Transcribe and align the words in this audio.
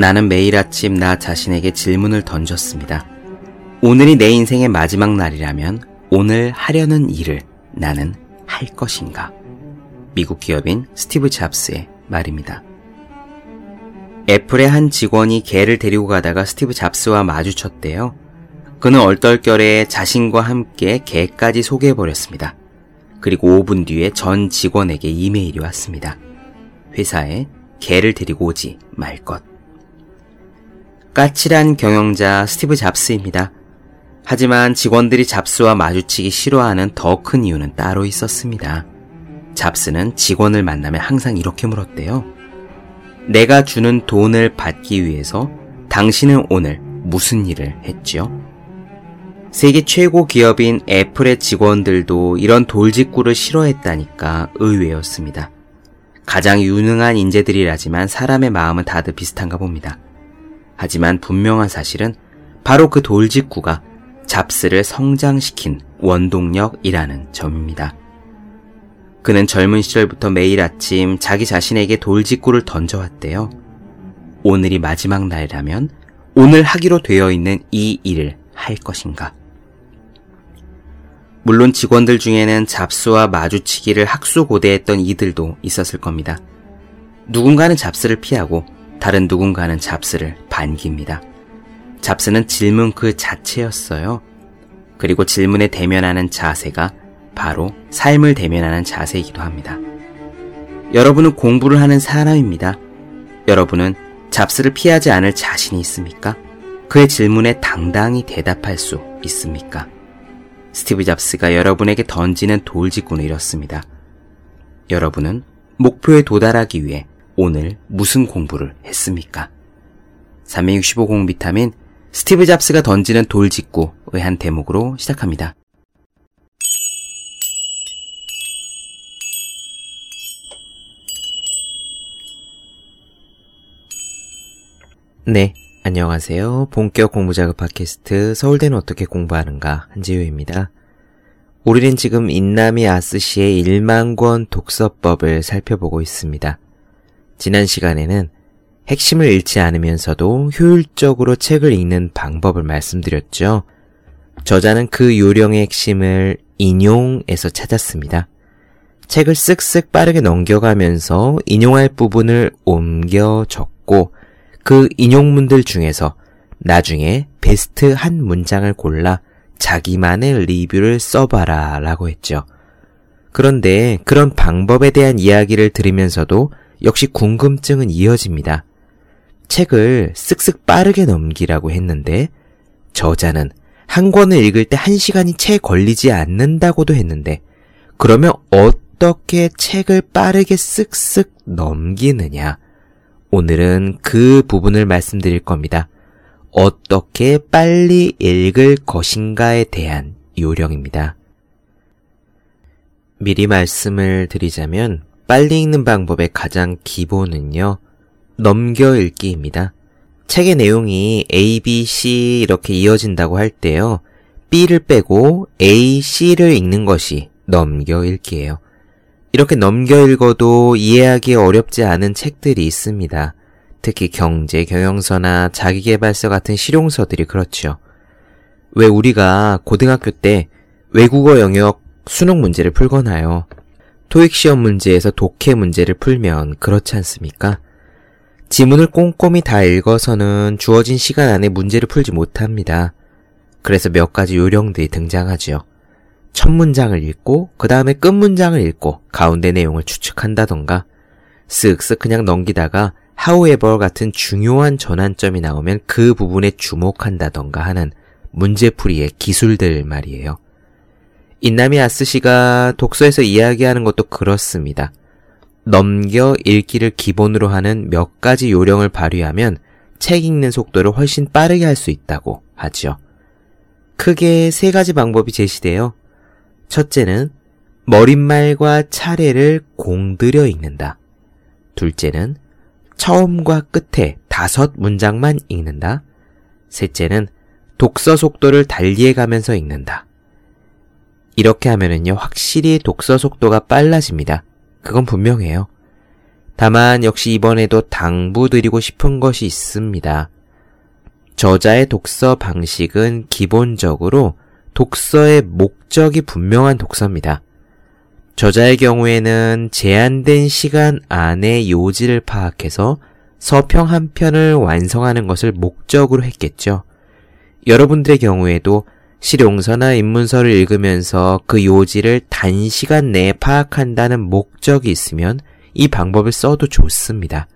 나는 0.00 0.30
매일 0.30 0.56
아침 0.56 0.94
나 0.94 1.18
자신에게 1.18 1.72
질문을 1.72 2.22
던졌습니다. 2.22 3.06
오늘이 3.82 4.16
내 4.16 4.30
인생의 4.30 4.68
마지막 4.68 5.14
날이라면 5.14 5.82
오늘 6.10 6.52
하려는 6.52 7.10
일을 7.10 7.42
나는 7.72 8.14
할 8.46 8.66
것인가? 8.68 9.30
미국 10.14 10.40
기업인 10.40 10.86
스티브 10.94 11.28
잡스의 11.28 11.88
말입니다. 12.06 12.62
애플의 14.26 14.70
한 14.70 14.88
직원이 14.88 15.42
개를 15.42 15.78
데리고 15.78 16.06
가다가 16.06 16.46
스티브 16.46 16.72
잡스와 16.72 17.22
마주쳤대요. 17.22 18.14
그는 18.78 19.00
얼떨결에 19.00 19.84
자신과 19.84 20.40
함께 20.40 21.02
개까지 21.04 21.62
소개해버렸습니다. 21.62 22.56
그리고 23.20 23.48
5분 23.48 23.86
뒤에 23.86 24.12
전 24.14 24.48
직원에게 24.48 25.10
이메일이 25.10 25.58
왔습니다. 25.58 26.16
회사에 26.96 27.48
개를 27.80 28.14
데리고 28.14 28.46
오지 28.46 28.78
말 28.92 29.18
것. 29.18 29.49
까칠한 31.14 31.76
경영자 31.76 32.46
스티브 32.46 32.76
잡스입니다. 32.76 33.50
하지만 34.24 34.74
직원들이 34.74 35.26
잡스와 35.26 35.74
마주치기 35.74 36.30
싫어하는 36.30 36.92
더 36.94 37.22
큰 37.22 37.44
이유는 37.44 37.74
따로 37.74 38.04
있었습니다. 38.04 38.86
잡스는 39.54 40.14
직원을 40.14 40.62
만나면 40.62 41.00
항상 41.00 41.36
이렇게 41.36 41.66
물었대요. 41.66 42.24
내가 43.26 43.64
주는 43.64 44.06
돈을 44.06 44.54
받기 44.56 45.04
위해서 45.04 45.50
당신은 45.88 46.46
오늘 46.48 46.78
무슨 46.80 47.44
일을 47.46 47.74
했죠? 47.84 48.30
세계 49.50 49.84
최고 49.84 50.26
기업인 50.26 50.80
애플의 50.88 51.38
직원들도 51.38 52.36
이런 52.36 52.66
돌직구를 52.66 53.34
싫어했다니까 53.34 54.50
의외였습니다. 54.54 55.50
가장 56.24 56.62
유능한 56.62 57.16
인재들이라지만 57.16 58.06
사람의 58.06 58.50
마음은 58.50 58.84
다들 58.84 59.14
비슷한가 59.14 59.56
봅니다. 59.56 59.98
하지만 60.82 61.20
분명한 61.20 61.68
사실은 61.68 62.14
바로 62.64 62.88
그 62.88 63.02
돌직구가 63.02 63.82
잡스를 64.24 64.82
성장시킨 64.82 65.82
원동력이라는 65.98 67.28
점입니다. 67.32 67.94
그는 69.22 69.46
젊은 69.46 69.82
시절부터 69.82 70.30
매일 70.30 70.62
아침 70.62 71.18
자기 71.18 71.44
자신에게 71.44 71.96
돌직구를 71.96 72.64
던져왔대요. 72.64 73.50
오늘이 74.42 74.78
마지막 74.78 75.26
날이라면 75.26 75.90
오늘 76.34 76.62
하기로 76.62 77.02
되어 77.02 77.30
있는 77.30 77.58
이 77.70 78.00
일을 78.02 78.38
할 78.54 78.76
것인가? 78.76 79.34
물론 81.42 81.74
직원들 81.74 82.18
중에는 82.18 82.64
잡스와 82.64 83.26
마주치기를 83.26 84.06
학수고대했던 84.06 85.00
이들도 85.00 85.58
있었을 85.60 86.00
겁니다. 86.00 86.38
누군가는 87.28 87.76
잡스를 87.76 88.22
피하고 88.22 88.64
다른 89.00 89.26
누군가는 89.28 89.78
잡스를 89.78 90.36
반깁니다. 90.50 91.22
잡스는 92.00 92.46
질문 92.46 92.92
그 92.92 93.16
자체였어요. 93.16 94.20
그리고 94.98 95.24
질문에 95.24 95.68
대면하는 95.68 96.30
자세가 96.30 96.92
바로 97.34 97.74
삶을 97.90 98.34
대면하는 98.34 98.84
자세이기도 98.84 99.40
합니다. 99.40 99.78
여러분은 100.92 101.34
공부를 101.34 101.80
하는 101.80 101.98
사람입니다. 101.98 102.76
여러분은 103.48 103.94
잡스를 104.30 104.74
피하지 104.74 105.10
않을 105.10 105.34
자신이 105.34 105.80
있습니까? 105.80 106.36
그의 106.88 107.08
질문에 107.08 107.60
당당히 107.60 108.24
대답할 108.24 108.76
수 108.76 109.00
있습니까? 109.24 109.88
스티브 110.72 111.04
잡스가 111.04 111.54
여러분에게 111.54 112.04
던지는 112.06 112.60
돌직구는 112.64 113.24
이렇습니다. 113.24 113.82
여러분은 114.90 115.42
목표에 115.78 116.22
도달하기 116.22 116.84
위해 116.84 117.06
오늘 117.42 117.78
무슨 117.86 118.26
공부를 118.26 118.74
했습니까? 118.84 119.48
365 120.44 121.06
공 121.06 121.24
비타민 121.24 121.72
스티브 122.12 122.44
잡스가 122.44 122.82
던지는 122.82 123.24
돌 123.30 123.48
직구의 123.48 124.22
한 124.22 124.36
대목으로 124.36 124.98
시작합니다. 124.98 125.54
네, 135.24 135.54
안녕하세요. 135.82 136.68
본격 136.70 137.10
공부작업 137.12 137.56
팟캐스트 137.56 138.34
서울대는 138.34 138.76
어떻게 138.76 139.06
공부하는가 139.06 139.88
한지우입니다. 139.88 140.70
우리는 141.64 141.96
지금 141.96 142.28
인나미 142.28 142.86
아스시의 142.86 143.64
1만 143.64 144.16
권 144.16 144.44
독서법을 144.50 145.42
살펴보고 145.42 146.02
있습니다. 146.02 146.58
지난 147.40 147.64
시간에는 147.64 148.28
핵심을 148.88 149.26
잃지 149.26 149.60
않으면서도 149.60 150.50
효율적으로 150.50 151.36
책을 151.36 151.72
읽는 151.72 152.10
방법을 152.12 152.62
말씀드렸죠. 152.62 153.62
저자는 154.44 154.88
그 154.88 155.18
요령의 155.18 155.62
핵심을 155.62 156.36
인용에서 156.58 157.48
찾았습니다. 157.48 158.28
책을 159.08 159.32
쓱쓱 159.32 159.90
빠르게 159.90 160.20
넘겨가면서 160.20 161.38
인용할 161.46 161.88
부분을 161.88 162.52
옮겨 162.66 163.46
적고 163.48 164.12
그 164.62 164.88
인용문들 164.98 165.64
중에서 165.64 166.16
나중에 166.58 167.26
베스트 167.40 167.92
한 167.92 168.22
문장을 168.22 168.70
골라 168.74 169.20
자기만의 169.58 170.44
리뷰를 170.44 171.00
써봐라 171.00 171.80
라고 171.80 172.10
했죠. 172.10 172.44
그런데 173.32 173.98
그런 174.04 174.34
방법에 174.34 174.90
대한 174.90 175.18
이야기를 175.18 175.70
들으면서도 175.70 176.50
역시 176.82 177.06
궁금증은 177.06 177.90
이어집니다. 177.90 178.64
책을 179.48 180.12
쓱쓱 180.14 180.64
빠르게 180.64 181.04
넘기라고 181.04 181.70
했는데 181.70 182.28
저자는 182.92 183.50
한 183.86 184.12
권을 184.12 184.42
읽을 184.44 184.64
때 184.66 184.76
한 184.76 184.96
시간이 184.96 185.34
채 185.34 185.58
걸리지 185.58 186.12
않는다고도 186.12 186.94
했는데 186.94 187.40
그러면 187.96 188.32
어떻게 188.50 189.48
책을 189.48 190.02
빠르게 190.12 190.54
쓱쓱 190.54 191.28
넘기느냐? 191.44 192.58
오늘은 193.30 193.98
그 194.02 194.42
부분을 194.46 194.86
말씀드릴 194.86 195.40
겁니다. 195.40 195.88
어떻게 196.50 197.38
빨리 197.38 198.14
읽을 198.18 198.76
것인가에 198.86 199.64
대한 199.64 200.14
요령입니다. 200.38 201.16
미리 203.18 203.46
말씀을 203.46 204.28
드리자면 204.28 205.02
빨리 205.30 205.62
읽는 205.62 205.84
방법의 205.84 206.30
가장 206.32 206.76
기본은요. 206.82 207.78
넘겨 208.34 208.96
읽기입니다. 208.96 209.72
책의 210.26 210.56
내용이 210.56 211.24
A, 211.32 211.60
B, 211.60 211.84
C 211.84 212.40
이렇게 212.40 212.74
이어진다고 212.74 213.38
할 213.38 213.48
때요. 213.48 214.00
B를 214.50 214.80
빼고 214.80 215.46
A, 215.62 216.00
C를 216.00 216.50
읽는 216.54 216.84
것이 216.84 217.30
넘겨 217.44 218.04
읽기예요. 218.04 218.58
이렇게 219.30 219.54
넘겨 219.54 220.04
읽어도 220.08 220.74
이해하기 220.74 221.36
어렵지 221.36 221.84
않은 221.84 222.14
책들이 222.14 222.66
있습니다. 222.66 223.34
특히 223.82 224.08
경제, 224.08 224.64
경영서나 224.64 225.50
자기개발서 225.50 226.28
같은 226.28 226.56
실용서들이 226.56 227.26
그렇죠. 227.26 227.76
왜 228.72 228.86
우리가 228.86 229.60
고등학교 229.62 230.10
때 230.10 230.48
외국어 230.90 231.38
영역 231.38 231.84
수능 232.08 232.40
문제를 232.40 232.72
풀거나요? 232.72 233.46
토익 234.10 234.34
시험 234.34 234.58
문제에서 234.58 235.12
독해 235.12 235.54
문제를 235.54 235.94
풀면 235.94 236.56
그렇지 236.58 236.96
않습니까? 236.96 237.60
지문을 238.48 238.88
꼼꼼히 238.88 239.40
다 239.40 239.62
읽어서는 239.62 240.56
주어진 240.58 240.96
시간 240.96 241.28
안에 241.28 241.48
문제를 241.48 241.86
풀지 241.86 242.10
못합니다. 242.10 242.92
그래서 243.62 243.88
몇 243.88 244.12
가지 244.12 244.36
요령들이 244.36 244.88
등장하지요. 244.88 245.64
첫 246.32 246.50
문장을 246.50 247.00
읽고 247.00 247.50
그 247.56 247.68
다음에 247.68 247.92
끝 247.92 248.08
문장을 248.08 248.60
읽고 248.60 249.00
가운데 249.12 249.52
내용을 249.52 249.84
추측한다던가 249.84 250.86
쓱쓱 251.46 252.00
그냥 252.00 252.24
넘기다가 252.24 252.94
however 253.24 253.78
같은 253.78 254.10
중요한 254.12 254.76
전환점이 254.76 255.40
나오면 255.40 255.80
그 255.86 256.14
부분에 256.14 256.50
주목한다던가 256.56 257.60
하는 257.60 257.92
문제풀이의 258.32 259.10
기술들 259.20 259.84
말이에요. 259.84 260.38
인나미 261.40 261.80
아스시가 261.80 262.74
독서에서 262.76 263.22
이야기하는 263.22 263.84
것도 263.84 264.04
그렇습니다. 264.04 264.92
넘겨 265.64 266.34
읽기를 266.44 266.90
기본으로 266.90 267.48
하는 267.48 267.88
몇 267.90 268.20
가지 268.20 268.50
요령을 268.50 268.88
발휘하면 268.88 269.58
책 269.98 270.24
읽는 270.24 270.50
속도를 270.50 270.92
훨씬 270.92 271.28
빠르게 271.32 271.64
할 271.64 271.76
수 271.76 271.90
있다고 271.90 272.42
하죠. 272.54 272.98
크게 273.96 274.50
세 274.50 274.70
가지 274.70 274.92
방법이 274.92 275.32
제시되어 275.32 275.92
첫째는 276.68 277.30
머릿말과 277.84 278.84
차례를 278.88 279.60
공들여 279.76 280.46
읽는다. 280.46 280.98
둘째는 281.74 282.36
처음과 282.96 283.62
끝에 283.70 284.16
다섯 284.28 284.72
문장만 284.76 285.38
읽는다. 285.48 286.02
셋째는 286.68 287.28
독서 287.78 288.16
속도를 288.16 288.66
달리해 288.66 289.12
가면서 289.12 289.54
읽는다. 289.54 290.06
이렇게 291.40 291.70
하면은요, 291.70 292.14
확실히 292.14 292.78
독서 292.78 293.16
속도가 293.16 293.60
빨라집니다. 293.60 294.44
그건 294.82 295.06
분명해요. 295.06 295.68
다만 296.54 297.02
역시 297.02 297.32
이번에도 297.32 297.80
당부드리고 297.80 298.80
싶은 298.80 299.20
것이 299.20 299.46
있습니다. 299.46 300.28
저자의 301.36 301.86
독서 301.86 302.34
방식은 302.34 303.28
기본적으로 303.30 304.34
독서의 304.74 305.40
목적이 305.40 306.20
분명한 306.20 306.76
독서입니다. 306.76 307.40
저자의 308.36 308.76
경우에는 308.76 309.70
제한된 309.72 310.48
시간 310.48 311.00
안에 311.08 311.70
요지를 311.70 312.20
파악해서 312.20 312.98
서평 313.38 313.88
한 313.88 314.10
편을 314.12 314.56
완성하는 314.56 315.26
것을 315.26 315.52
목적으로 315.52 316.22
했겠죠. 316.22 316.82
여러분들의 317.66 318.18
경우에도 318.18 318.84
실용서나 319.20 319.94
입문서를 319.94 320.50
읽으면서 320.50 321.40
그 321.46 321.64
요지를 321.64 322.22
단시간 322.28 323.12
내에 323.12 323.32
파악한다는 323.34 324.18
목적이 324.20 324.90
있으면 324.90 325.40
이 325.74 325.88
방법을 325.88 326.32
써도 326.32 326.66
좋습니다. 326.66 327.46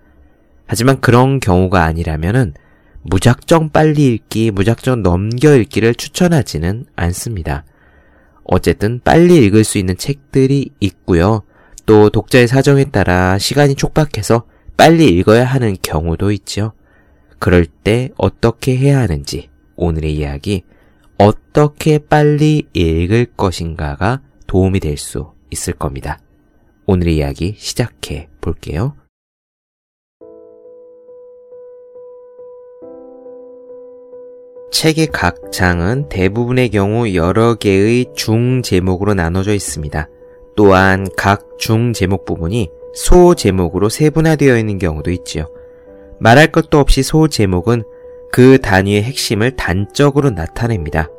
하지만 0.67 1.01
그런 1.01 1.39
경우가 1.39 1.83
아니라면은 1.83 2.53
무작정 3.01 3.69
빨리 3.69 4.13
읽기, 4.13 4.51
무작정 4.51 5.03
넘겨 5.03 5.55
읽기를 5.55 5.95
추천하지는 5.95 6.85
않습니다. 6.95 7.65
어쨌든 8.43 8.99
빨리 9.03 9.37
읽을 9.45 9.63
수 9.63 9.77
있는 9.77 9.97
책들이 9.97 10.69
있고요. 10.79 11.41
또 11.85 12.09
독자의 12.09 12.47
사정에 12.47 12.85
따라 12.85 13.37
시간이 13.37 13.75
촉박해서 13.75 14.45
빨리 14.77 15.07
읽어야 15.07 15.45
하는 15.45 15.75
경우도 15.81 16.31
있죠. 16.31 16.73
그럴 17.37 17.65
때 17.65 18.09
어떻게 18.17 18.75
해야 18.75 18.99
하는지 18.99 19.49
오늘의 19.75 20.15
이야기 20.15 20.63
어떻게 21.17 21.97
빨리 21.99 22.67
읽을 22.73 23.27
것인가가 23.37 24.21
도움이 24.47 24.79
될 24.79 24.97
수 24.97 25.31
있을 25.51 25.73
겁니다. 25.73 26.19
오늘의 26.85 27.17
이야기 27.17 27.55
시작해 27.57 28.29
볼게요. 28.41 28.95
책의 34.71 35.07
각 35.07 35.51
장은 35.53 36.09
대부분의 36.09 36.69
경우 36.69 37.13
여러 37.13 37.55
개의 37.55 38.07
중 38.13 38.61
제목으로 38.61 39.13
나눠져 39.13 39.53
있습니다. 39.53 40.09
또한 40.57 41.07
각 41.15 41.57
중 41.57 41.93
제목 41.93 42.25
부분이 42.25 42.69
소 42.93 43.33
제목으로 43.35 43.87
세분화되어 43.87 44.57
있는 44.57 44.77
경우도 44.77 45.11
있지요. 45.11 45.47
말할 46.19 46.51
것도 46.51 46.79
없이 46.79 47.01
소 47.03 47.27
제목은 47.29 47.83
그 48.31 48.59
단위의 48.59 49.03
핵심을 49.03 49.51
단적으로 49.51 50.29
나타냅니다. 50.29 51.09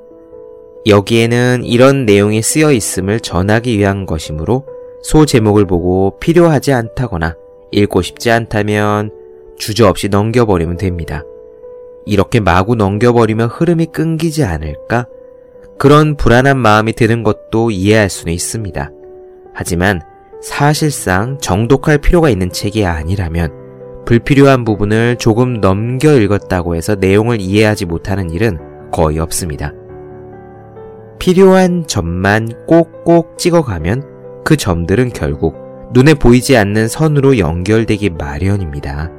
여기에는 0.87 1.65
이런 1.65 2.07
내용이 2.07 2.43
쓰여 2.43 2.73
있음을 2.73 3.21
전하기 3.21 3.79
위한 3.79 4.07
것이므로 4.07 4.67
소 5.03 5.27
제목을 5.27 5.67
보고 5.67 6.19
필요하지 6.21 6.73
않다거나 6.73 7.37
읽고 7.73 8.03
싶지 8.03 8.31
않다면 8.31 9.11
주저없이 9.59 10.09
넘겨버리면 10.09 10.77
됩니다. 10.77 11.25
이렇게 12.05 12.39
마구 12.39 12.77
넘겨버리면 12.77 13.49
흐름이 13.49 13.87
끊기지 13.87 14.45
않을까? 14.45 15.07
그런 15.79 16.17
불안한 16.17 16.57
마음이 16.57 16.93
드는 16.93 17.23
것도 17.23 17.71
이해할 17.71 18.09
수는 18.09 18.33
있습니다. 18.33 18.91
하지만 19.53 20.01
사실상 20.41 21.39
정독할 21.39 21.99
필요가 21.99 22.31
있는 22.31 22.53
책이 22.53 22.87
아니라면 22.87 23.66
불필요한 24.07 24.65
부분을 24.65 25.17
조금 25.17 25.61
넘겨 25.61 26.15
읽었다고 26.15 26.77
해서 26.77 26.95
내용을 26.95 27.41
이해하지 27.41 27.87
못하는 27.87 28.31
일은 28.31 28.59
거의 28.93 29.19
없습니다. 29.19 29.73
필요한 31.19 31.87
점만 31.89 32.51
꼭꼭 32.69 33.37
찍어가면 33.37 34.45
그 34.45 34.57
점들은 34.57 35.11
결국 35.11 35.57
눈에 35.93 36.15
보이지 36.15 36.57
않는 36.57 36.87
선으로 36.87 37.39
연결되기 37.39 38.11
마련입니다. 38.11 39.11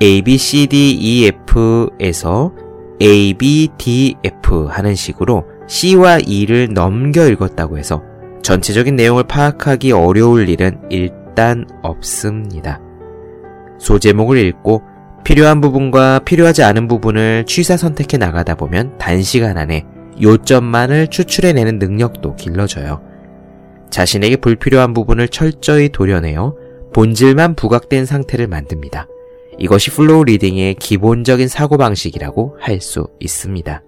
A, 0.00 0.22
B, 0.22 0.36
C, 0.36 0.68
D, 0.68 0.92
E, 0.92 1.26
F에서 1.26 2.52
A, 3.02 3.34
B, 3.34 3.68
D, 3.76 4.14
F 4.22 4.66
하는 4.66 4.94
식으로 4.94 5.44
C와 5.66 6.18
E를 6.18 6.72
넘겨 6.72 7.26
읽었다고 7.26 7.76
해서 7.76 8.02
전체적인 8.42 8.94
내용을 8.94 9.24
파악하기 9.24 9.90
어려울 9.90 10.48
일은 10.48 10.78
일단 10.90 11.66
없습니다. 11.82 12.85
소제목을 13.78 14.38
읽고 14.38 14.82
필요한 15.24 15.60
부분과 15.60 16.20
필요하지 16.20 16.62
않은 16.62 16.88
부분을 16.88 17.44
취사 17.46 17.76
선택해 17.76 18.16
나가다 18.16 18.54
보면 18.54 18.96
단시간 18.98 19.58
안에 19.58 19.84
요점만을 20.22 21.08
추출해내는 21.08 21.78
능력도 21.78 22.36
길러져요. 22.36 23.02
자신에게 23.90 24.36
불필요한 24.36 24.94
부분을 24.94 25.28
철저히 25.28 25.88
도려내어 25.88 26.54
본질만 26.92 27.54
부각된 27.54 28.06
상태를 28.06 28.46
만듭니다. 28.46 29.08
이것이 29.58 29.90
flow 29.90 30.24
reading의 30.24 30.74
기본적인 30.74 31.48
사고방식이라고 31.48 32.58
할 32.60 32.80
수 32.80 33.08
있습니다. 33.20 33.82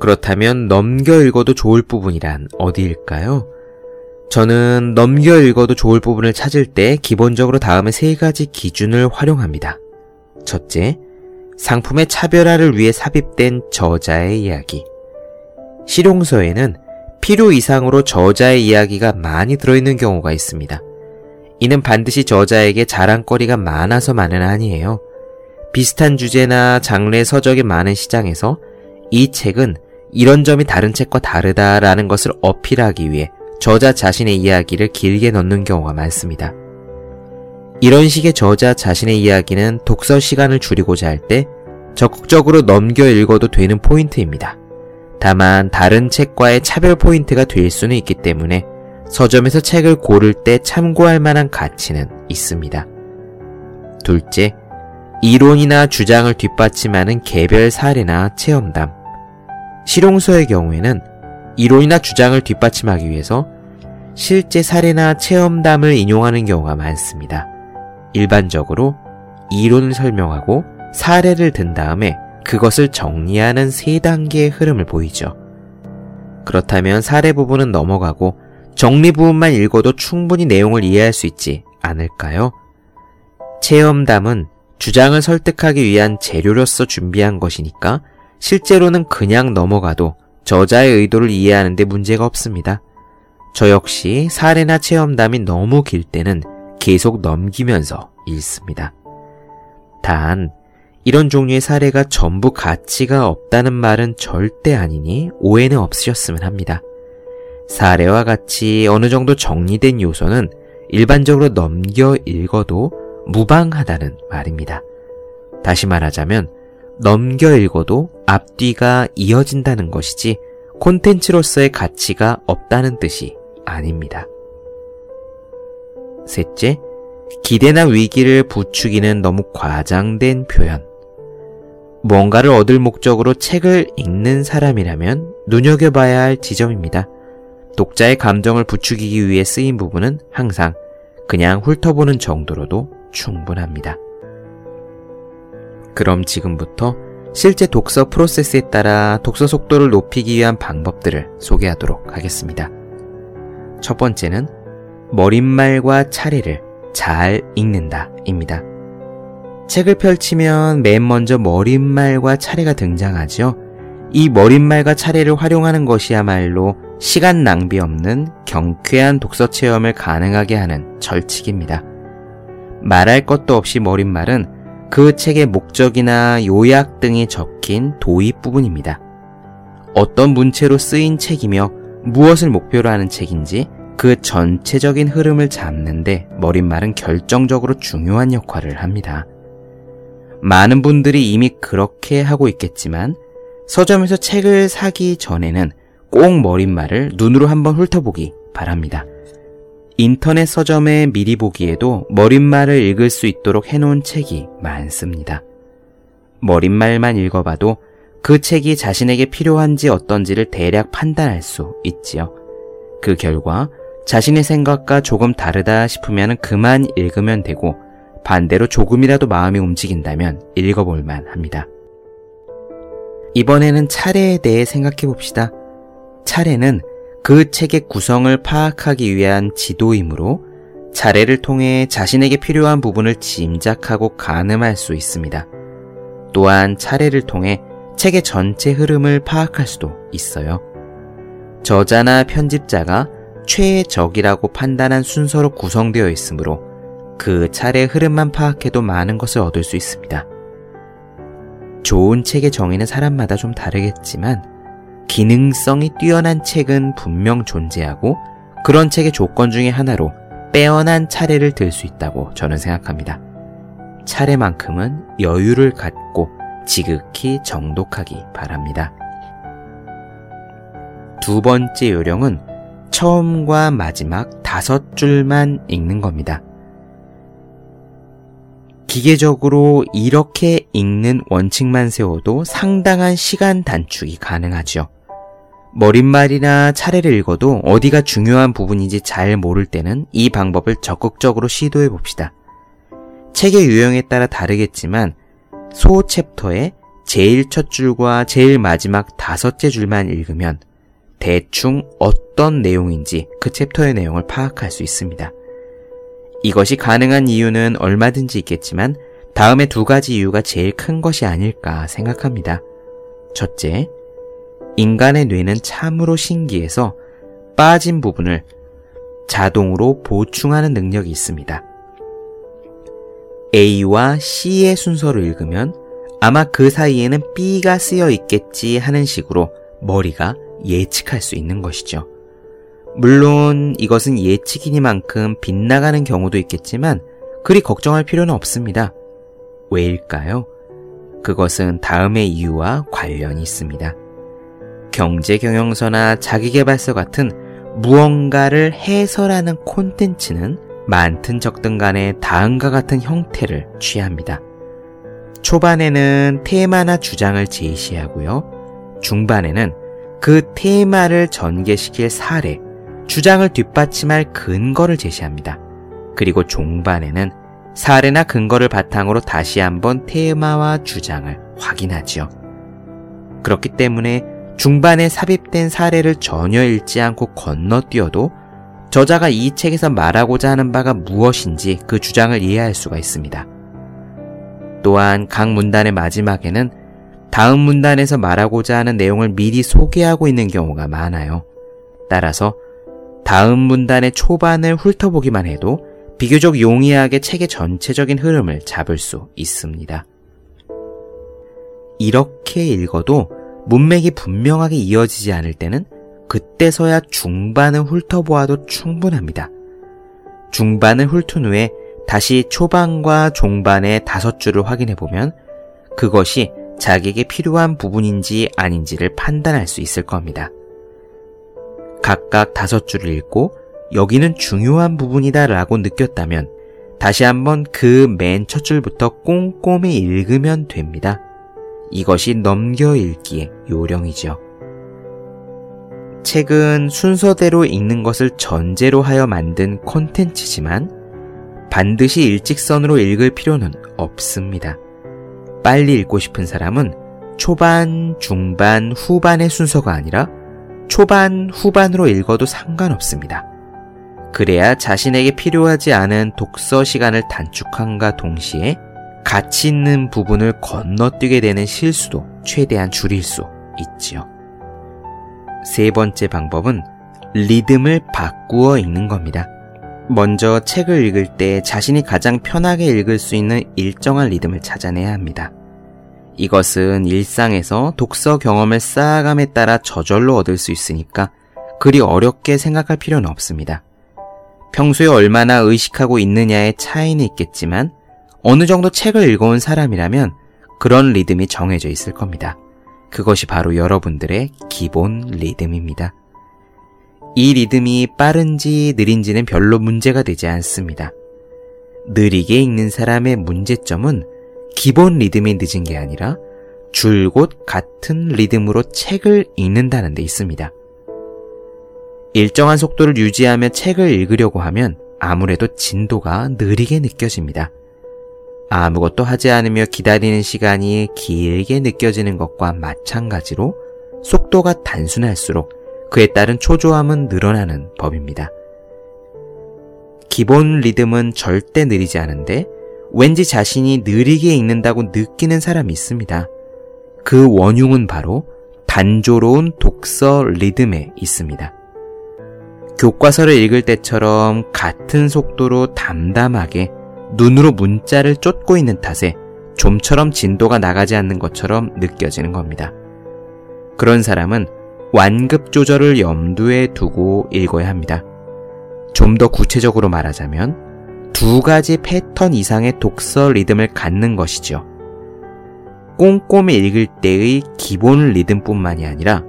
그렇다면 0.00 0.68
넘겨 0.68 1.22
읽어도 1.22 1.54
좋을 1.54 1.82
부분이란 1.82 2.48
어디일까요? 2.58 3.48
저는 4.30 4.94
넘겨 4.94 5.36
읽어도 5.36 5.74
좋을 5.74 6.00
부분을 6.00 6.32
찾을 6.32 6.66
때 6.66 6.96
기본적으로 7.00 7.58
다음의 7.58 7.92
세 7.92 8.14
가지 8.16 8.46
기준을 8.46 9.08
활용합니다. 9.12 9.78
첫째, 10.44 10.98
상품의 11.56 12.06
차별화를 12.06 12.76
위해 12.76 12.90
삽입된 12.90 13.62
저자의 13.70 14.42
이야기. 14.42 14.84
실용서에는 15.86 16.76
필요 17.20 17.52
이상으로 17.52 18.02
저자의 18.02 18.66
이야기가 18.66 19.12
많이 19.12 19.56
들어있는 19.56 19.96
경우가 19.96 20.32
있습니다. 20.32 20.82
이는 21.60 21.80
반드시 21.80 22.24
저자에게 22.24 22.84
자랑거리가 22.84 23.56
많아서만은 23.56 24.42
아니에요. 24.42 25.00
비슷한 25.72 26.16
주제나 26.16 26.80
장르의 26.80 27.24
서적이 27.24 27.62
많은 27.62 27.94
시장에서 27.94 28.58
이 29.10 29.30
책은 29.30 29.76
이런 30.12 30.44
점이 30.44 30.64
다른 30.64 30.92
책과 30.92 31.20
다르다라는 31.20 32.08
것을 32.08 32.32
어필하기 32.42 33.10
위해 33.10 33.30
저자 33.60 33.92
자신의 33.92 34.36
이야기를 34.36 34.88
길게 34.88 35.30
넣는 35.30 35.64
경우가 35.64 35.92
많습니다. 35.92 36.52
이런 37.80 38.08
식의 38.08 38.32
저자 38.32 38.74
자신의 38.74 39.20
이야기는 39.20 39.80
독서 39.84 40.20
시간을 40.20 40.58
줄이고자 40.58 41.08
할 41.08 41.18
때 41.28 41.46
적극적으로 41.94 42.62
넘겨 42.62 43.06
읽어도 43.06 43.48
되는 43.48 43.78
포인트입니다. 43.78 44.58
다만 45.20 45.70
다른 45.70 46.10
책과의 46.10 46.62
차별 46.62 46.96
포인트가 46.96 47.44
될 47.44 47.70
수는 47.70 47.96
있기 47.96 48.14
때문에 48.14 48.64
서점에서 49.08 49.60
책을 49.60 49.96
고를 49.96 50.34
때 50.34 50.58
참고할 50.58 51.20
만한 51.20 51.50
가치는 51.50 52.08
있습니다. 52.28 52.86
둘째, 54.04 54.54
이론이나 55.22 55.86
주장을 55.86 56.32
뒷받침하는 56.34 57.22
개별 57.22 57.70
사례나 57.70 58.34
체험담. 58.34 58.90
실용서의 59.86 60.46
경우에는 60.46 61.00
이론이나 61.56 61.98
주장을 61.98 62.38
뒷받침하기 62.40 63.08
위해서 63.08 63.46
실제 64.14 64.62
사례나 64.62 65.14
체험담을 65.14 65.94
인용하는 65.94 66.44
경우가 66.44 66.76
많습니다. 66.76 67.48
일반적으로 68.12 68.94
이론을 69.50 69.92
설명하고 69.92 70.64
사례를 70.92 71.50
든 71.50 71.74
다음에 71.74 72.16
그것을 72.44 72.88
정리하는 72.88 73.70
세 73.70 73.98
단계의 73.98 74.50
흐름을 74.50 74.84
보이죠. 74.86 75.36
그렇다면 76.44 77.02
사례 77.02 77.32
부분은 77.32 77.72
넘어가고 77.72 78.38
정리 78.76 79.12
부분만 79.12 79.52
읽어도 79.52 79.96
충분히 79.96 80.46
내용을 80.46 80.84
이해할 80.84 81.12
수 81.12 81.26
있지 81.26 81.64
않을까요? 81.82 82.52
체험담은 83.62 84.46
주장을 84.78 85.20
설득하기 85.20 85.82
위한 85.82 86.18
재료로서 86.20 86.84
준비한 86.84 87.40
것이니까 87.40 88.02
실제로는 88.38 89.04
그냥 89.08 89.54
넘어가도 89.54 90.16
저자의 90.44 90.92
의도를 90.92 91.30
이해하는데 91.30 91.84
문제가 91.84 92.26
없습니다. 92.26 92.82
저 93.54 93.70
역시 93.70 94.28
사례나 94.30 94.78
체험담이 94.78 95.40
너무 95.40 95.84
길 95.84 96.02
때는 96.02 96.42
계속 96.80 97.20
넘기면서 97.20 98.10
읽습니다. 98.26 98.92
단, 100.02 100.50
이런 101.04 101.30
종류의 101.30 101.60
사례가 101.60 102.04
전부 102.04 102.50
가치가 102.50 103.28
없다는 103.28 103.72
말은 103.72 104.16
절대 104.16 104.74
아니니 104.74 105.30
오해는 105.38 105.78
없으셨으면 105.78 106.42
합니다. 106.42 106.82
사례와 107.68 108.24
같이 108.24 108.88
어느 108.88 109.08
정도 109.08 109.36
정리된 109.36 110.00
요소는 110.00 110.50
일반적으로 110.88 111.50
넘겨 111.50 112.16
읽어도 112.26 112.90
무방하다는 113.26 114.18
말입니다. 114.30 114.82
다시 115.62 115.86
말하자면 115.86 116.50
넘겨 117.00 117.54
읽어도 117.56 118.10
앞뒤가 118.26 119.06
이어진다는 119.14 119.90
것이지 119.90 120.38
콘텐츠로서의 120.80 121.70
가치가 121.70 122.38
없다는 122.46 122.98
뜻이 122.98 123.36
아닙니다. 123.64 124.26
셋째, 126.26 126.78
기대나 127.42 127.86
위기를 127.86 128.42
부추기는 128.44 129.22
너무 129.22 129.42
과장된 129.52 130.46
표현. 130.46 130.84
뭔가를 132.02 132.50
얻을 132.50 132.78
목적으로 132.78 133.34
책을 133.34 133.88
읽는 133.96 134.44
사람이라면 134.44 135.34
눈여겨봐야 135.46 136.20
할 136.20 136.36
지점입니다. 136.36 137.08
독자의 137.76 138.16
감정을 138.16 138.64
부추기기 138.64 139.28
위해 139.28 139.42
쓰인 139.42 139.76
부분은 139.76 140.20
항상 140.30 140.74
그냥 141.26 141.60
훑어보는 141.64 142.18
정도로도 142.18 142.90
충분합니다. 143.10 143.96
그럼 145.94 146.24
지금부터 146.24 146.96
실제 147.32 147.66
독서 147.66 148.08
프로세스에 148.08 148.70
따라 148.70 149.18
독서 149.22 149.46
속도를 149.46 149.90
높이기 149.90 150.36
위한 150.36 150.58
방법들을 150.58 151.30
소개하도록 151.38 152.16
하겠습니다. 152.16 152.70
첫 153.84 153.98
번째는 153.98 154.48
머릿말과 155.12 156.08
차례를 156.08 156.62
잘 156.94 157.42
읽는다 157.54 158.08
입니다. 158.24 158.62
책을 159.68 159.96
펼치면 159.96 160.80
맨 160.80 161.06
먼저 161.06 161.36
머릿말과 161.36 162.36
차례가 162.36 162.72
등장하죠. 162.72 163.58
이 164.10 164.30
머릿말과 164.30 164.94
차례를 164.94 165.34
활용하는 165.34 165.84
것이야말로 165.84 166.76
시간 166.98 167.44
낭비 167.44 167.78
없는 167.78 168.28
경쾌한 168.46 169.20
독서 169.20 169.48
체험을 169.48 169.92
가능하게 169.92 170.54
하는 170.54 170.98
절칙입니다. 170.98 171.82
말할 172.80 173.26
것도 173.26 173.54
없이 173.54 173.80
머릿말은 173.80 174.46
그 174.90 175.14
책의 175.14 175.44
목적이나 175.46 176.42
요약 176.46 177.00
등이 177.00 177.26
적힌 177.26 177.92
도입 178.00 178.40
부분입니다. 178.40 178.98
어떤 179.94 180.30
문체로 180.30 180.78
쓰인 180.78 181.18
책이며 181.18 181.84
무엇을 182.04 182.48
목표로 182.50 182.88
하는 182.88 183.08
책인지 183.08 183.68
그 183.96 184.20
전체적인 184.20 185.08
흐름을 185.08 185.48
잡는데 185.48 186.28
머릿말은 186.38 186.94
결정적으로 186.94 187.74
중요한 187.74 188.32
역할을 188.32 188.82
합니다. 188.82 189.26
많은 190.42 190.82
분들이 190.82 191.32
이미 191.32 191.50
그렇게 191.60 192.20
하고 192.20 192.48
있겠지만 192.48 193.14
서점에서 193.66 194.16
책을 194.16 194.68
사기 194.68 195.16
전에는 195.16 195.72
꼭 196.10 196.40
머릿말을 196.40 197.12
눈으로 197.14 197.46
한번 197.46 197.76
훑어보기 197.76 198.32
바랍니다. 198.52 199.06
인터넷 199.96 200.46
서점에 200.46 201.06
미리 201.06 201.36
보기에도 201.36 202.06
머릿말을 202.10 202.82
읽을 202.82 203.10
수 203.10 203.26
있도록 203.26 203.68
해놓은 203.68 204.02
책이 204.02 204.48
많습니다. 204.60 205.42
머릿말만 206.40 207.16
읽어봐도 207.16 207.78
그 208.22 208.40
책이 208.40 208.76
자신에게 208.76 209.26
필요한지 209.26 209.88
어떤지를 209.88 210.46
대략 210.46 210.90
판단할 210.90 211.42
수 211.42 211.74
있지요. 211.84 212.34
그 213.00 213.16
결과 213.16 213.70
자신의 214.06 214.42
생각과 214.42 215.00
조금 215.00 215.32
다르다 215.34 215.86
싶으면 215.88 216.36
그만 216.38 216.86
읽으면 216.96 217.42
되고 217.42 217.76
반대로 218.24 218.66
조금이라도 218.66 219.26
마음이 219.26 219.58
움직인다면 219.58 220.42
읽어볼만 220.54 221.26
합니다. 221.28 221.66
이번에는 223.34 223.88
차례에 223.88 224.38
대해 224.38 224.64
생각해 224.64 225.06
봅시다. 225.06 225.50
차례는 226.24 226.80
그 227.22 227.50
책의 227.50 227.88
구성을 227.88 228.36
파악하기 228.42 229.16
위한 229.16 229.50
지도이므로 229.54 230.44
차례를 230.92 231.38
통해 231.38 231.86
자신에게 231.88 232.36
필요한 232.36 232.80
부분을 232.80 233.16
짐작하고 233.16 234.16
가늠할 234.16 234.76
수 234.76 234.94
있습니다. 234.94 235.46
또한 236.32 236.78
차례를 236.78 237.22
통해 237.22 237.60
책의 237.96 238.22
전체 238.22 238.72
흐름을 238.72 239.20
파악할 239.20 239.66
수도 239.66 239.92
있어요. 240.12 240.60
저자나 241.62 242.24
편집자가 242.24 243.08
최적이라고 243.46 244.48
판단한 244.48 245.02
순서로 245.02 245.50
구성되어 245.50 246.08
있으므로 246.10 246.62
그 247.18 247.50
차례 247.50 247.84
흐름만 247.84 248.32
파악해도 248.32 248.82
많은 248.82 249.18
것을 249.18 249.40
얻을 249.40 249.62
수 249.62 249.76
있습니다. 249.76 250.26
좋은 251.82 252.24
책의 252.24 252.50
정의는 252.50 252.86
사람마다 252.86 253.36
좀 253.36 253.54
다르겠지만 253.54 254.42
기능성이 255.06 255.90
뛰어난 255.98 256.42
책은 256.42 256.94
분명 256.96 257.44
존재하고 257.44 258.16
그런 258.64 258.90
책의 258.90 259.12
조건 259.12 259.50
중의 259.50 259.70
하나로 259.70 260.12
빼어난 260.52 261.08
차례를 261.08 261.52
들 261.52 261.70
수 261.70 261.86
있다고 261.86 262.32
저는 262.34 262.56
생각합니다. 262.56 263.20
차례만큼은 264.06 265.20
여유를 265.20 265.72
갖고 265.72 266.28
지극히 266.66 267.38
정독하기 267.44 268.24
바랍니다. 268.34 268.92
두 271.20 271.40
번째 271.40 271.90
요령은 271.90 272.53
처음과 272.94 273.72
마지막 273.72 274.44
다섯 274.44 274.96
줄만 274.96 275.64
읽는 275.66 276.00
겁니다. 276.00 276.44
기계적으로 278.86 279.84
이렇게 279.92 280.68
읽는 280.72 281.22
원칙만 281.28 281.90
세워도 281.90 282.44
상당한 282.44 283.16
시간 283.16 283.64
단축이 283.64 284.18
가능하죠. 284.18 284.86
머릿말이나 285.74 286.70
차례를 286.70 287.12
읽어도 287.14 287.60
어디가 287.64 288.02
중요한 288.02 288.52
부분인지 288.52 289.00
잘 289.00 289.36
모를 289.36 289.66
때는 289.66 290.06
이 290.12 290.30
방법을 290.30 290.76
적극적으로 290.80 291.48
시도해 291.48 291.88
봅시다. 291.88 292.32
책의 293.32 293.66
유형에 293.66 294.02
따라 294.02 294.28
다르겠지만 294.28 295.14
소 295.72 296.06
챕터의 296.06 296.74
제일 297.04 297.50
첫 297.50 297.72
줄과 297.72 298.22
제일 298.22 298.60
마지막 298.60 299.16
다섯째 299.16 299.68
줄만 299.68 300.10
읽으면 300.10 300.60
대충 301.24 301.88
어떤 301.98 302.60
내용인지 302.60 303.28
그 303.40 303.48
챕터의 303.48 303.94
내용을 303.94 304.26
파악할 304.26 304.70
수 304.70 304.82
있습니다. 304.82 305.32
이것이 306.42 306.76
가능한 306.76 307.28
이유는 307.28 307.76
얼마든지 307.78 308.38
있겠지만 308.40 308.94
다음에 309.32 309.64
두 309.64 309.86
가지 309.86 310.16
이유가 310.16 310.42
제일 310.42 310.72
큰 310.72 311.00
것이 311.00 311.24
아닐까 311.24 311.86
생각합니다. 311.86 312.60
첫째, 313.34 313.88
인간의 314.76 315.24
뇌는 315.24 315.54
참으로 315.62 316.14
신기해서 316.14 316.94
빠진 317.56 318.02
부분을 318.02 318.42
자동으로 319.26 320.02
보충하는 320.02 320.74
능력이 320.74 321.08
있습니다. 321.08 321.64
A와 323.54 324.18
C의 324.18 324.76
순서를 324.76 325.24
읽으면 325.24 325.74
아마 326.20 326.44
그 326.44 326.68
사이에는 326.68 327.22
B가 327.34 327.78
쓰여 327.78 328.10
있겠지 328.10 328.76
하는 328.76 329.06
식으로 329.06 329.54
머리가 329.80 330.34
예측할 330.64 331.20
수 331.20 331.34
있는 331.34 331.62
것이죠. 331.62 332.08
물론 332.96 333.74
이것은 333.78 334.18
예측이니만큼 334.18 335.36
빗나가는 335.40 336.04
경우도 336.04 336.38
있겠지만 336.38 337.00
그리 337.42 337.60
걱정할 337.60 338.04
필요는 338.04 338.32
없습니다. 338.32 338.94
왜일까요? 339.70 340.46
그것은 341.22 341.80
다음의 341.80 342.28
이유와 342.28 342.86
관련이 342.92 343.42
있습니다. 343.42 343.94
경제 344.92 345.38
경영서나 345.38 346.16
자기개발서 346.16 346.94
같은 346.94 347.32
무언가를 347.76 348.72
해설하는 348.72 349.56
콘텐츠는 349.64 350.58
많든 350.86 351.40
적든 351.40 351.78
간에 351.78 352.12
다음과 352.20 352.70
같은 352.70 353.00
형태를 353.00 353.66
취합니다. 353.80 354.40
초반에는 355.42 356.42
테마나 356.44 356.96
주장을 356.96 357.44
제시하고요. 357.46 358.98
중반에는 359.02 359.83
그 360.24 360.40
테마를 360.54 361.28
전개시킬 361.28 362.08
사례, 362.08 362.58
주장을 363.06 363.46
뒷받침할 363.46 364.32
근거를 364.32 364.96
제시합니다. 364.96 365.58
그리고 366.16 366.46
종반에는 366.46 367.30
사례나 367.74 368.24
근거를 368.24 368.70
바탕으로 368.70 369.20
다시 369.20 369.60
한번 369.60 370.06
테마와 370.06 370.78
주장을 370.82 371.38
확인하지요. 371.58 372.30
그렇기 373.42 373.68
때문에 373.76 374.22
중반에 374.56 375.10
삽입된 375.10 375.68
사례를 375.68 376.14
전혀 376.14 376.64
읽지 376.64 377.02
않고 377.02 377.34
건너뛰어도 377.34 378.30
저자가 378.88 379.28
이 379.28 379.50
책에서 379.50 379.90
말하고자 379.90 380.52
하는 380.52 380.72
바가 380.72 380.94
무엇인지 380.94 381.80
그 381.86 381.98
주장을 381.98 382.40
이해할 382.40 382.72
수가 382.72 382.96
있습니다. 382.96 383.46
또한 384.82 385.28
각 385.28 385.50
문단의 385.50 385.92
마지막에는 385.92 386.83
다음 387.34 387.58
문단에서 387.58 388.16
말하고자 388.16 388.78
하는 388.78 388.96
내용을 388.96 389.30
미리 389.30 389.64
소개하고 389.64 390.28
있는 390.28 390.46
경우가 390.46 390.86
많아요. 390.86 391.44
따라서 392.08 392.54
다음 393.24 393.58
문단의 393.58 394.12
초반을 394.12 394.76
훑어보기만 394.76 395.44
해도 395.46 395.84
비교적 396.16 396.60
용이하게 396.60 397.18
책의 397.18 397.48
전체적인 397.48 398.20
흐름을 398.20 398.60
잡을 398.60 398.98
수 398.98 399.26
있습니다. 399.34 400.06
이렇게 401.98 402.64
읽어도 402.64 403.28
문맥이 403.66 404.12
분명하게 404.12 404.76
이어지지 404.76 405.32
않을 405.32 405.54
때는 405.54 405.86
그때서야 406.28 407.00
중반을 407.10 407.80
훑어보아도 407.80 408.66
충분합니다. 408.66 409.50
중반을 410.52 411.08
훑은 411.08 411.46
후에 411.46 411.72
다시 412.06 412.44
초반과 412.48 413.30
종반의 413.30 414.04
다섯 414.04 414.38
줄을 414.38 414.64
확인해 414.68 414.94
보면 414.94 415.32
그것이 415.96 416.52
자기에게 416.78 417.24
필요한 417.24 417.78
부분인지 417.78 418.50
아닌지를 418.56 419.14
판단할 419.16 419.66
수 419.66 419.80
있을 419.80 420.02
겁니다. 420.02 420.50
각각 422.02 422.52
다섯 422.54 422.86
줄을 422.86 423.08
읽고 423.10 423.54
여기는 423.92 424.34
중요한 424.36 424.96
부분이다 424.96 425.46
라고 425.46 425.78
느꼈다면 425.78 426.50
다시 426.98 427.24
한번 427.24 427.64
그 427.64 428.06
맨 428.08 428.46
첫 428.46 428.64
줄부터 428.64 429.20
꼼꼼히 429.22 429.96
읽으면 429.96 430.68
됩니다. 430.68 431.20
이것이 431.90 432.34
넘겨 432.34 432.96
읽기의 432.96 433.50
요령이죠. 433.70 434.38
책은 436.24 436.88
순서대로 436.88 437.64
읽는 437.66 438.02
것을 438.02 438.30
전제로 438.36 439.02
하여 439.02 439.26
만든 439.26 439.78
콘텐츠지만 439.82 440.90
반드시 441.70 442.22
일직선으로 442.22 442.98
읽을 442.98 443.30
필요는 443.30 443.72
없습니다. 443.96 444.78
빨리 445.64 445.94
읽고 445.94 446.20
싶은 446.20 446.46
사람은 446.46 446.94
초반, 447.36 448.14
중반, 448.20 448.92
후반의 448.92 449.48
순서가 449.48 449.92
아니라 449.92 450.28
초반, 450.86 451.50
후반으로 451.52 452.06
읽어도 452.06 452.46
상관없습니다. 452.46 453.46
그래야 454.32 454.74
자신에게 454.74 455.32
필요하지 455.32 455.92
않은 455.92 456.32
독서 456.36 456.84
시간을 456.84 457.22
단축함과 457.30 458.16
동시에 458.16 458.76
가치 459.24 459.68
있는 459.68 460.10
부분을 460.10 460.60
건너뛰게 460.60 461.40
되는 461.40 461.64
실수도 461.64 462.26
최대한 462.44 462.90
줄일 462.90 463.22
수 463.22 463.44
있지요. 463.80 464.28
세 465.64 465.90
번째 465.90 466.28
방법은 466.28 466.82
리듬을 467.32 468.00
바꾸어 468.12 468.78
읽는 468.78 469.08
겁니다. 469.08 469.48
먼저 470.08 470.60
책을 470.60 471.04
읽을 471.06 471.36
때 471.36 471.62
자신이 471.62 472.02
가장 472.02 472.40
편하게 472.40 472.86
읽을 472.86 473.18
수 473.18 473.36
있는 473.36 473.62
일정한 473.76 474.28
리듬을 474.28 474.60
찾아내야 474.60 475.12
합니다. 475.12 475.50
이것은 476.36 477.06
일상에서 477.06 477.94
독서 477.96 478.38
경험을 478.38 478.80
쌓아감에 478.80 479.46
따라 479.46 479.78
저절로 479.78 480.36
얻을 480.36 480.58
수 480.58 480.72
있으니까 480.72 481.30
그리 481.80 482.00
어렵게 482.00 482.58
생각할 482.58 482.96
필요는 482.96 483.28
없습니다. 483.30 483.82
평소에 484.72 485.06
얼마나 485.06 485.58
의식하고 485.58 486.18
있느냐의 486.18 486.74
차이는 486.76 487.24
있겠지만 487.24 487.92
어느 488.42 488.66
정도 488.66 488.90
책을 488.90 489.30
읽어온 489.30 489.60
사람이라면 489.60 490.34
그런 490.80 491.12
리듬이 491.12 491.46
정해져 491.46 491.88
있을 491.88 492.12
겁니다. 492.12 492.58
그것이 493.10 493.46
바로 493.46 493.76
여러분들의 493.76 494.50
기본 494.68 495.20
리듬입니다. 495.30 496.12
이 497.36 497.52
리듬이 497.52 498.06
빠른지 498.16 498.94
느린지는 498.96 499.44
별로 499.44 499.80
문제가 499.80 500.22
되지 500.22 500.46
않습니다. 500.46 501.12
느리게 502.06 502.60
읽는 502.62 502.90
사람의 502.90 503.36
문제점은 503.36 504.24
기본 504.76 505.18
리듬이 505.18 505.58
늦은 505.60 505.82
게 505.84 505.96
아니라 505.96 506.36
줄곧 506.92 507.66
같은 507.66 508.28
리듬으로 508.28 508.84
책을 508.84 509.46
읽는다는 509.56 510.14
데 510.14 510.22
있습니다. 510.22 510.72
일정한 512.34 512.76
속도를 512.76 513.16
유지하며 513.16 513.70
책을 513.70 514.10
읽으려고 514.10 514.60
하면 514.60 514.96
아무래도 515.18 515.66
진도가 515.74 516.50
느리게 516.58 517.00
느껴집니다. 517.00 517.72
아무것도 518.70 519.24
하지 519.24 519.50
않으며 519.50 519.86
기다리는 519.86 520.42
시간이 520.42 521.08
길게 521.16 521.80
느껴지는 521.80 522.36
것과 522.38 522.72
마찬가지로 522.72 523.74
속도가 524.22 524.84
단순할수록 524.84 525.83
그에 526.14 526.28
따른 526.28 526.60
초조함은 526.60 527.26
늘어나는 527.26 527.88
법입니다. 527.98 528.48
기본 530.28 530.78
리듬은 530.78 531.32
절대 531.34 531.84
느리지 531.84 532.20
않은데 532.20 532.66
왠지 533.12 533.44
자신이 533.44 534.04
느리게 534.06 534.54
읽는다고 534.54 535.10
느끼는 535.12 535.58
사람이 535.58 535.92
있습니다. 535.92 536.46
그 537.24 537.48
원흉은 537.50 538.06
바로 538.06 538.46
단조로운 538.86 539.72
독서 539.80 540.44
리듬에 540.44 541.10
있습니다. 541.16 541.74
교과서를 542.96 543.54
읽을 543.54 543.82
때처럼 543.82 544.70
같은 544.72 545.28
속도로 545.28 545.94
담담하게 545.94 546.92
눈으로 547.32 547.72
문자를 547.72 548.36
쫓고 548.36 548.76
있는 548.76 549.00
탓에 549.00 549.34
좀처럼 549.76 550.30
진도가 550.30 550.78
나가지 550.78 551.16
않는 551.16 551.40
것처럼 551.40 551.90
느껴지는 551.98 552.52
겁니다. 552.52 552.92
그런 553.96 554.22
사람은 554.22 554.83
완급 555.14 555.70
조절을 555.70 556.18
염두에 556.18 556.88
두고 556.88 557.46
읽어야 557.52 557.88
합니다. 557.88 558.24
좀 559.14 559.38
더 559.38 559.46
구체적으로 559.46 560.08
말하자면 560.08 561.32
두 561.32 561.60
가지 561.60 561.98
패턴 561.98 562.52
이상의 562.52 562.94
독서 562.98 563.52
리듬을 563.52 563.88
갖는 563.94 564.34
것이죠. 564.34 564.84
꼼꼼히 566.18 566.74
읽을 566.78 567.06
때의 567.22 567.62
기본 567.78 568.30
리듬뿐만이 568.30 569.06
아니라 569.06 569.44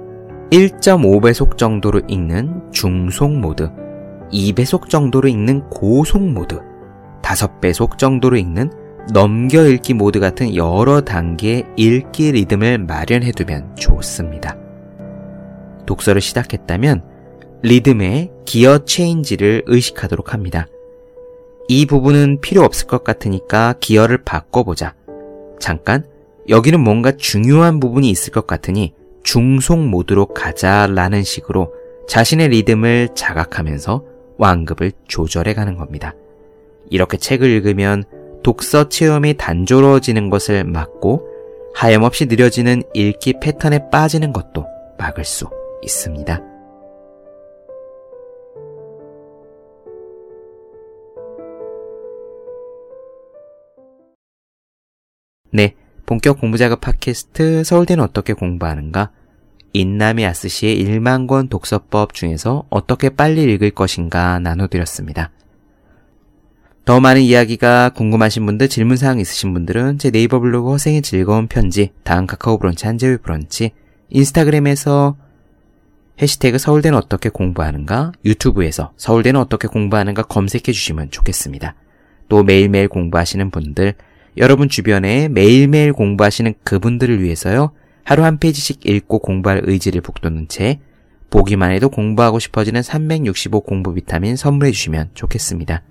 1.5배속 0.52 1.58
정도로 1.58 2.02
읽는 2.06 2.70
중속 2.70 3.32
모드, 3.32 3.68
2배속 4.32 4.88
정도로 4.88 5.26
읽는 5.26 5.68
고속 5.68 6.22
모드, 6.22 6.60
5배속 7.22 7.98
정도로 7.98 8.36
읽는 8.36 8.70
넘겨 9.12 9.66
읽기 9.66 9.94
모드 9.94 10.20
같은 10.20 10.54
여러 10.54 11.00
단계의 11.00 11.64
읽기 11.76 12.30
리듬을 12.30 12.78
마련해두면 12.78 13.74
좋습니다. 13.74 14.56
독서를 15.86 16.20
시작했다면 16.20 17.02
리듬의 17.62 18.30
gear 18.44 18.84
change를 18.84 19.64
의식하도록 19.66 20.32
합니다. 20.32 20.66
이 21.68 21.86
부분은 21.86 22.40
필요 22.40 22.62
없을 22.62 22.86
것 22.86 23.02
같으니까 23.02 23.74
기어를 23.80 24.18
바꿔보자. 24.24 24.94
잠깐, 25.58 26.04
여기는 26.48 26.78
뭔가 26.78 27.12
중요한 27.12 27.80
부분이 27.80 28.08
있을 28.08 28.32
것 28.32 28.46
같으니 28.46 28.94
중속 29.24 29.78
모드로 29.78 30.26
가자 30.26 30.86
라는 30.86 31.24
식으로 31.24 31.72
자신의 32.08 32.48
리듬을 32.48 33.08
자각하면서 33.14 34.04
완급을 34.38 34.92
조절해 35.08 35.54
가는 35.54 35.76
겁니다. 35.76 36.14
이렇게 36.90 37.16
책을 37.16 37.48
읽으면 37.48 38.04
독서 38.44 38.88
체험이 38.88 39.34
단조로워지는 39.34 40.30
것을 40.30 40.62
막고 40.62 41.26
하염없이 41.74 42.26
느려지는 42.26 42.84
읽기 42.94 43.40
패턴에 43.40 43.90
빠지는 43.90 44.32
것도 44.32 44.66
막을 44.98 45.24
수 45.24 45.48
있습니다. 45.82 46.42
네. 55.52 55.74
본격 56.04 56.40
공부작업 56.40 56.80
팟캐스트 56.80 57.64
서울대는 57.64 58.04
어떻게 58.04 58.32
공부하는가? 58.32 59.10
인나미 59.72 60.24
아스시의 60.24 60.84
1만 60.84 61.26
권 61.26 61.48
독서법 61.48 62.14
중에서 62.14 62.64
어떻게 62.70 63.10
빨리 63.10 63.42
읽을 63.54 63.70
것인가 63.70 64.38
나눠드렸습니다. 64.38 65.30
더 66.84 67.00
많은 67.00 67.22
이야기가 67.22 67.90
궁금하신 67.90 68.46
분들, 68.46 68.68
질문사항 68.68 69.18
있으신 69.18 69.52
분들은 69.52 69.98
제 69.98 70.12
네이버 70.12 70.38
블로그 70.38 70.70
허생의 70.70 71.02
즐거운 71.02 71.48
편지, 71.48 71.90
다음 72.04 72.26
카카오 72.26 72.58
브런치, 72.58 72.86
한재울 72.86 73.18
브런치, 73.18 73.72
인스타그램에서 74.10 75.16
해시태그 76.20 76.58
서울대는 76.58 76.96
어떻게 76.96 77.28
공부하는가, 77.28 78.12
유튜브에서 78.24 78.92
서울대는 78.96 79.40
어떻게 79.40 79.68
공부하는가 79.68 80.22
검색해 80.22 80.72
주시면 80.72 81.10
좋겠습니다. 81.10 81.74
또 82.28 82.42
매일매일 82.42 82.88
공부하시는 82.88 83.50
분들, 83.50 83.94
여러분 84.38 84.68
주변에 84.68 85.28
매일매일 85.28 85.92
공부하시는 85.92 86.54
그분들을 86.64 87.22
위해서요, 87.22 87.72
하루 88.04 88.24
한 88.24 88.38
페이지씩 88.38 88.86
읽고 88.86 89.18
공부할 89.18 89.62
의지를 89.64 90.00
북돋는 90.00 90.48
채, 90.48 90.80
보기만 91.30 91.72
해도 91.72 91.88
공부하고 91.88 92.38
싶어지는 92.38 92.82
365 92.82 93.60
공부 93.60 93.92
비타민 93.92 94.36
선물해 94.36 94.72
주시면 94.72 95.10
좋겠습니다. 95.14 95.82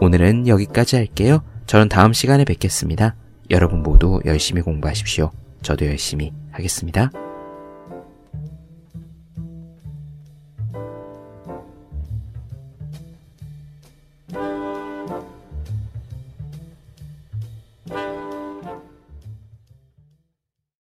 오늘은 0.00 0.48
여기까지 0.48 0.96
할게요. 0.96 1.42
저는 1.66 1.88
다음 1.88 2.12
시간에 2.12 2.44
뵙겠습니다. 2.44 3.14
여러분 3.50 3.82
모두 3.82 4.20
열심히 4.24 4.60
공부하십시오. 4.60 5.30
저도 5.62 5.86
열심히 5.86 6.32
하겠습니다. 6.50 7.10